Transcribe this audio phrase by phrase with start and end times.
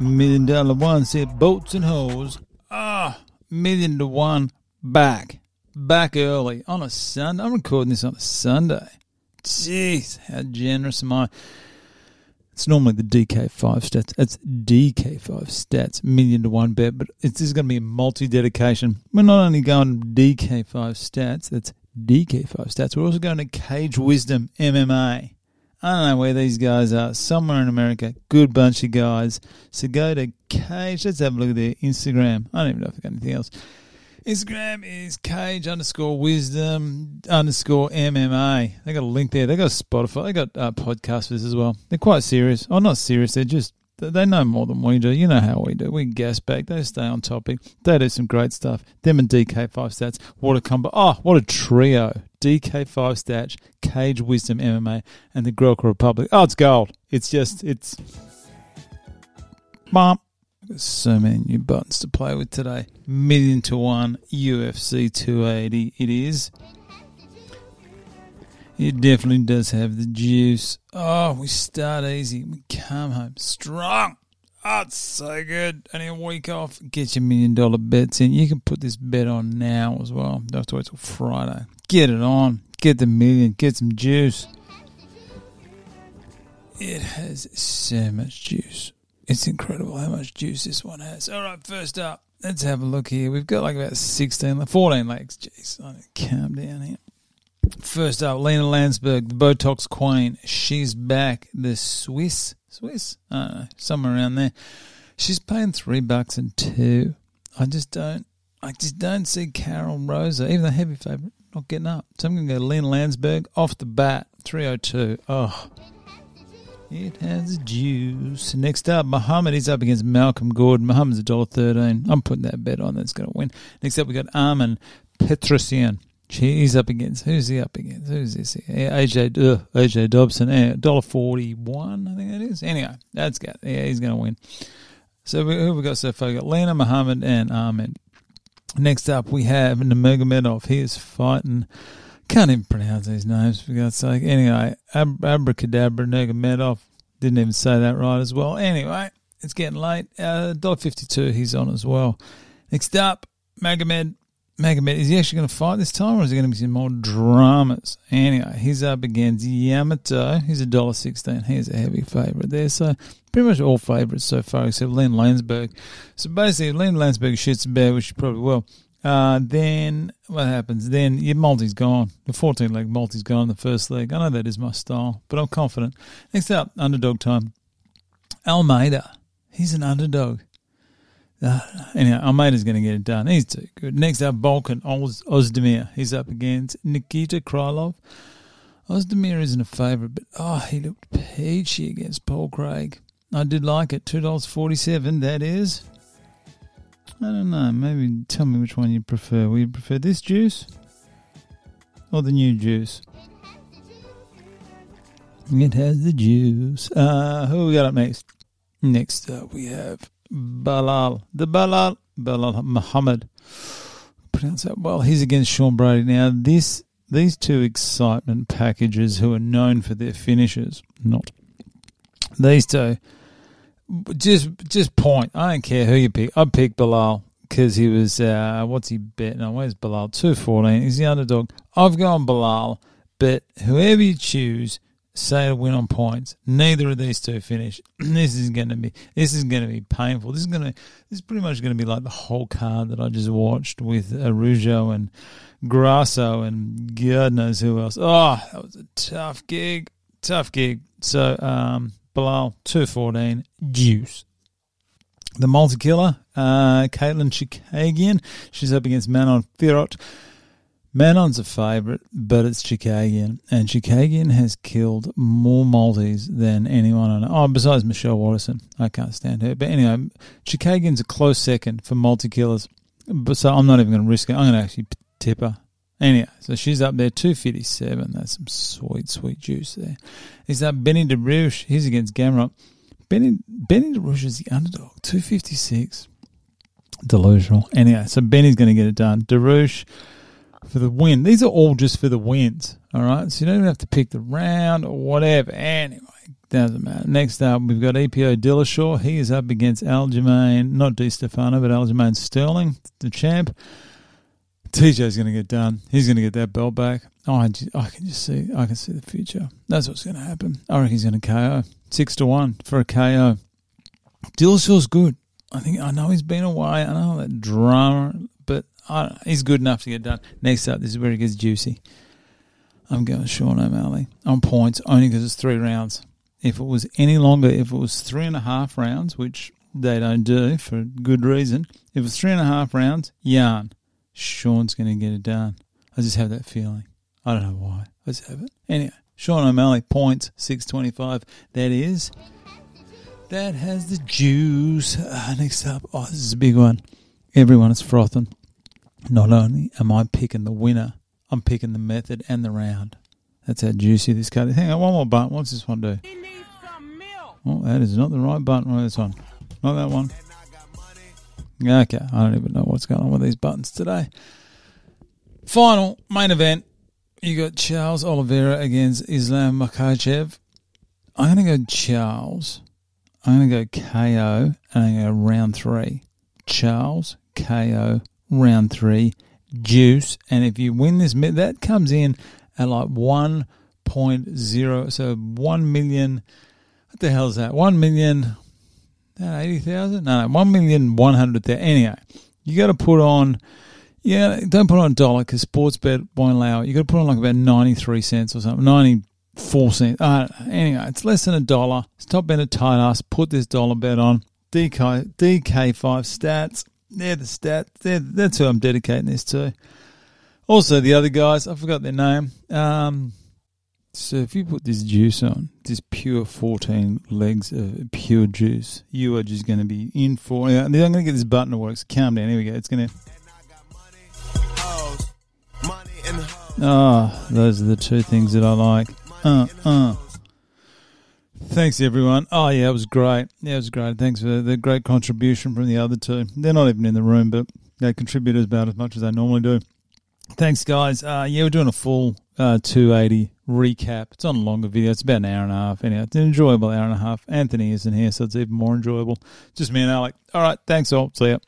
[0.00, 2.38] Million dollar one said boats and hoes.
[2.68, 4.50] Ah, million to one
[4.82, 5.38] back.
[5.76, 7.44] Back early on a Sunday.
[7.44, 8.88] I'm recording this on a Sunday.
[9.44, 11.28] Jeez, how generous am I?
[12.52, 14.12] It's normally the DK5 stats.
[14.18, 17.80] It's DK5 stats, million to one bet, but it's, this is going to be a
[17.80, 18.96] multi dedication.
[19.12, 24.50] We're not only going DK5 stats, that's DK5 stats, we're also going to Cage Wisdom
[24.58, 25.33] MMA.
[25.84, 27.12] I don't know where these guys are.
[27.12, 28.14] Somewhere in America.
[28.30, 29.38] Good bunch of guys.
[29.70, 31.04] So go to Cage.
[31.04, 32.46] Let's have a look at their Instagram.
[32.54, 33.50] I don't even know if I've got anything else.
[34.26, 38.72] Instagram is Cage underscore Wisdom underscore MMA.
[38.82, 39.46] They got a link there.
[39.46, 40.24] They got Spotify.
[40.24, 41.76] They got uh, podcasts as well.
[41.90, 42.66] They're quite serious.
[42.70, 43.34] Oh, not serious.
[43.34, 45.10] They're just they know more than we do.
[45.10, 45.90] You know how we do.
[45.90, 46.66] We gas back.
[46.66, 47.58] They stay on topic.
[47.82, 48.82] They do some great stuff.
[49.02, 50.20] Them and DK5 Stats.
[50.38, 50.90] What a combo.
[50.92, 52.22] Oh, what a trio.
[52.40, 53.56] DK5 Stats,
[53.94, 56.28] Cage Wisdom MMA, and the Grilka Republic.
[56.32, 56.90] Oh, it's gold.
[57.10, 57.96] It's just, it's.
[59.92, 60.20] Bump.
[60.76, 62.86] So many new buttons to play with today.
[63.06, 65.94] Million to one UFC 280.
[65.96, 66.50] It is.
[68.78, 70.78] It definitely does have the juice.
[70.92, 72.42] Oh, we start easy.
[72.44, 74.16] We come home strong.
[74.64, 75.88] Oh, it's so good.
[75.94, 76.80] Only a week off.
[76.90, 78.32] Get your million dollar bets in.
[78.32, 80.42] You can put this bet on now as well.
[80.46, 81.66] Don't have to wait till Friday.
[81.86, 82.63] Get it on.
[82.84, 83.52] Get the million.
[83.52, 84.46] Get some juice.
[86.78, 88.92] It has so much juice.
[89.26, 91.30] It's incredible how much juice this one has.
[91.30, 93.30] All right, first up, let's have a look here.
[93.30, 95.38] We've got like about 16, 14 legs.
[95.38, 96.98] Jeez, I calm down here.
[97.80, 100.36] First up, Lena Landsberg, the Botox Queen.
[100.44, 101.48] She's back.
[101.54, 103.16] The Swiss, Swiss,
[103.78, 104.52] somewhere around there.
[105.16, 107.14] She's paying three bucks and two.
[107.58, 108.26] I just don't,
[108.62, 112.06] I just don't see Karol Rosa, even the heavy favourite, not getting up.
[112.18, 115.18] So I'm going to go Lena Landsberg off the bat, 302.
[115.28, 115.68] Oh,
[116.90, 118.54] it has juice.
[118.54, 120.86] Next up, Muhammad is up against Malcolm Gordon.
[120.86, 122.08] Muhammad's $1.13.
[122.08, 123.50] I'm putting that bet on that's going to win.
[123.82, 124.78] Next up, we got Armen
[125.18, 125.98] Petrosyan.
[126.28, 128.10] He's up against who's he up against?
[128.10, 128.54] Who's this?
[128.54, 128.90] Here?
[128.90, 132.62] AJ uh, AJ Dobson, yeah, dollar forty one, I think that is.
[132.62, 133.56] Anyway, that's good.
[133.62, 134.36] Yeah, he's going to win.
[135.24, 136.28] So who we got so far?
[136.28, 137.98] We got Lena Muhammad and Ahmed.
[138.76, 140.66] Next up, we have Nurmagomedov.
[140.66, 141.66] He is fighting.
[142.28, 144.22] Can't even pronounce these names for God's sake.
[144.22, 146.78] Anyway, Ab- Abracadabra Nurmagomedov
[147.20, 148.56] didn't even say that right as well.
[148.56, 150.06] Anyway, it's getting late.
[150.18, 151.30] Uh, dollar fifty two.
[151.30, 152.18] He's on as well.
[152.72, 153.26] Next up,
[153.62, 154.14] Magomed
[154.58, 156.60] Magomed, is he actually going to fight this time, or is there going to be
[156.60, 157.98] some more dramas?
[158.12, 160.38] Anyway, he's up against Yamato.
[160.38, 161.42] He's a dollar sixteen.
[161.42, 162.68] He's a heavy favourite there.
[162.68, 162.94] So
[163.32, 165.72] pretty much all favourites so far, except Len Landsberg.
[166.14, 168.64] So basically, Len Landsberg shoots a bear, which he probably will.
[169.02, 170.88] Uh, then what happens?
[170.88, 172.10] Then your multi's gone.
[172.26, 174.12] The 14 leg multi's gone the first leg.
[174.12, 175.94] I know that is my style, but I'm confident.
[176.32, 177.52] Next up, underdog time.
[178.46, 179.18] Almeida.
[179.50, 180.40] He's an underdog.
[181.44, 181.60] Uh,
[181.94, 183.26] anyhow, Almeida's going to get it done.
[183.26, 183.98] He's too good.
[183.98, 185.92] Next up, Volkan Oz, Ozdemir.
[185.94, 187.94] He's up against Nikita Krylov.
[188.88, 193.00] Ozdemir isn't a favourite, but oh, he looked peachy against Paul Craig.
[193.32, 194.06] I did like it.
[194.06, 195.20] Two dollars forty-seven.
[195.20, 195.82] That is.
[197.20, 197.72] I don't know.
[197.72, 199.48] Maybe tell me which one you prefer.
[199.48, 200.66] Would you prefer this juice
[202.10, 203.02] or the new juice?
[205.52, 206.90] It has the juice.
[206.92, 208.24] Uh, who we got up next?
[208.80, 211.22] Next up, we have Belal.
[211.32, 211.96] The Belal.
[212.18, 213.28] Belal Muhammad.
[214.32, 215.02] Pronounce that well.
[215.02, 216.04] He's against Sean Brady.
[216.04, 221.30] Now, this these two excitement packages who are known for their finishes, not
[222.38, 222.96] these two.
[224.16, 225.30] Just just point.
[225.34, 226.36] I don't care who you pick.
[226.36, 229.54] I pick Belal because he was uh, what's he betting on?
[229.54, 230.10] Where's Belal?
[230.12, 230.82] Two fourteen.
[230.82, 231.50] He's the underdog.
[231.76, 232.78] I've gone Belal,
[233.18, 234.80] but whoever you choose,
[235.14, 236.36] say to win on points.
[236.46, 237.80] Neither of these two finish.
[237.98, 240.32] this is going to be this is going to be painful.
[240.32, 242.88] This is going to this is pretty much going to be like the whole card
[242.88, 245.10] that I just watched with Araujo and
[245.66, 247.96] Grasso and God knows who else.
[248.00, 249.90] Oh, that was a tough gig.
[250.20, 250.80] Tough gig.
[251.00, 254.24] So um, Belal two fourteen juice.
[255.36, 258.22] The multi killer, uh, Katlyn Chookagian.
[258.52, 259.96] She's up against Manon Fiorot.
[260.94, 267.18] Manon's a favourite, but it's Chookagian, and Chookagian has killed more Maltese than anyone I
[267.18, 267.28] know.
[267.28, 269.56] Oh, besides Michelle Waterson, I can't stand her.
[269.56, 270.08] But anyway,
[270.46, 272.68] Chookagian's a close second for multi killers,
[273.08, 274.34] but so I'm not even going to risk it.
[274.34, 274.86] I'm going to actually
[275.18, 275.56] tip her.
[276.00, 278.12] Anyway, so she's up there, 257.
[278.12, 279.96] That's some sweet, sweet juice there.
[280.46, 281.64] Is that Benny Dariush?
[281.64, 282.52] He's against Gamrot.
[283.08, 286.06] Benny, Benny Dariush is the underdog, 256.
[287.04, 287.68] Delusional.
[287.74, 289.22] Anyway, so Benny's going to get it done.
[289.22, 289.84] Dariush
[290.68, 291.22] for the win.
[291.22, 293.30] These are all just for the wins, all right?
[293.30, 295.52] So you don't even have to pick the round or whatever.
[295.52, 296.00] Anyway,
[296.48, 297.08] doesn't matter.
[297.08, 299.00] Next up, we've got EPO Dillashaw.
[299.00, 303.56] He is up against Aljamain, not Di Stefano, but Aljamain Sterling, the champ.
[304.72, 305.80] TJ's going to get done.
[305.90, 307.02] He's going to get that belt back.
[307.28, 308.48] Oh, I, just, I can just see.
[308.56, 309.48] I can see the future.
[309.68, 310.58] That's what's going to happen.
[310.68, 311.62] I reckon he's going to KO
[311.94, 313.38] six to one for a KO.
[314.36, 315.16] Dillashaw's good.
[315.52, 316.82] I think I know he's been away.
[316.82, 318.14] I know that drama,
[318.88, 320.20] I, he's good enough to get done.
[320.42, 321.80] Next up, this is where it gets juicy.
[322.90, 326.02] I'm going Sean O'Malley on points only because it's three rounds.
[326.42, 329.98] If it was any longer, if it was three and a half rounds, which they
[329.98, 333.72] don't do for good reason, if it was three and a half rounds, yarn.
[334.12, 335.56] Sean's going to get it done.
[335.96, 336.84] I just have that feeling.
[337.24, 337.86] I don't know why.
[338.06, 338.50] I just have it.
[338.68, 341.24] Anyway, Sean O'Malley, points, 625.
[341.54, 342.10] That is.
[343.30, 344.98] That has the juice.
[344.98, 346.80] Uh, next up, oh, this is a big one.
[347.34, 348.28] Everyone is frothing.
[349.10, 350.94] Not only am I picking the winner,
[351.30, 352.96] I'm picking the method and the round.
[353.46, 354.56] That's how juicy this card is.
[354.56, 355.34] Hang on, one more button.
[355.34, 355.98] What's this one do?
[357.46, 358.72] Oh, that is not the right button.
[358.72, 359.14] What's this one?
[359.62, 360.10] Not that one.
[361.62, 364.08] Okay, I don't even know what's going on with these buttons today.
[365.44, 366.64] Final main event.
[367.22, 370.38] You got Charles Oliveira against Islam Makhachev.
[371.16, 372.60] I'm going to go Charles.
[373.24, 376.02] I'm going to go KO and I'm going to go round three.
[376.46, 378.00] Charles, KO,
[378.30, 379.12] round three,
[379.62, 380.18] juice.
[380.30, 382.16] And if you win this, that comes in
[382.58, 384.92] at like 1.0.
[384.92, 386.22] So 1 million.
[386.90, 387.54] What the hell is that?
[387.54, 388.36] 1 million.
[389.18, 390.04] No, 80,000?
[390.04, 391.58] No, no, 1,100,000.
[391.58, 391.94] Anyway,
[392.42, 393.38] you got to put on,
[394.02, 396.66] yeah, don't put on a dollar because Sportsbet won't allow it.
[396.66, 400.00] You got to put on like about 93 cents or something, 94 cents.
[400.00, 401.84] Uh, anyway, it's less than a dollar.
[401.98, 403.02] Stop being a tight ass.
[403.02, 404.24] Put this dollar bet on.
[404.50, 406.64] DK, DK5 stats.
[406.90, 407.72] They're the stats.
[407.80, 409.54] They're, that's who I'm dedicating this to.
[410.46, 412.30] Also, the other guys, I forgot their name.
[412.50, 413.12] Um,
[413.92, 419.16] so if you put this juice on, this pure 14 legs of pure juice, you
[419.16, 420.58] are just going to be in for it.
[420.58, 421.76] I'm going to get this button to work.
[421.76, 422.28] So calm down.
[422.28, 422.52] Here we go.
[422.52, 422.94] It's going to...
[426.62, 428.88] Ah, oh, those are the two things that I like.
[429.24, 429.96] Uh, uh.
[431.54, 432.26] Thanks, everyone.
[432.32, 433.28] Oh, yeah, it was great.
[433.40, 433.96] Yeah, it was great.
[433.96, 436.24] Thanks for the great contribution from the other two.
[436.36, 437.46] They're not even in the room, but
[437.78, 439.60] they contribute about as much as they normally do.
[440.32, 441.04] Thanks, guys.
[441.04, 444.08] Uh, yeah, we're doing a full uh, 280 recap.
[444.14, 444.90] It's on a longer video.
[444.90, 445.84] It's about an hour and a half.
[445.84, 447.24] Anyhow, it's an enjoyable hour and a half.
[447.28, 449.18] Anthony isn't here, so it's even more enjoyable.
[449.54, 450.16] Just me and Alec.
[450.34, 450.58] All right.
[450.66, 451.12] Thanks all.
[451.14, 451.38] See ya.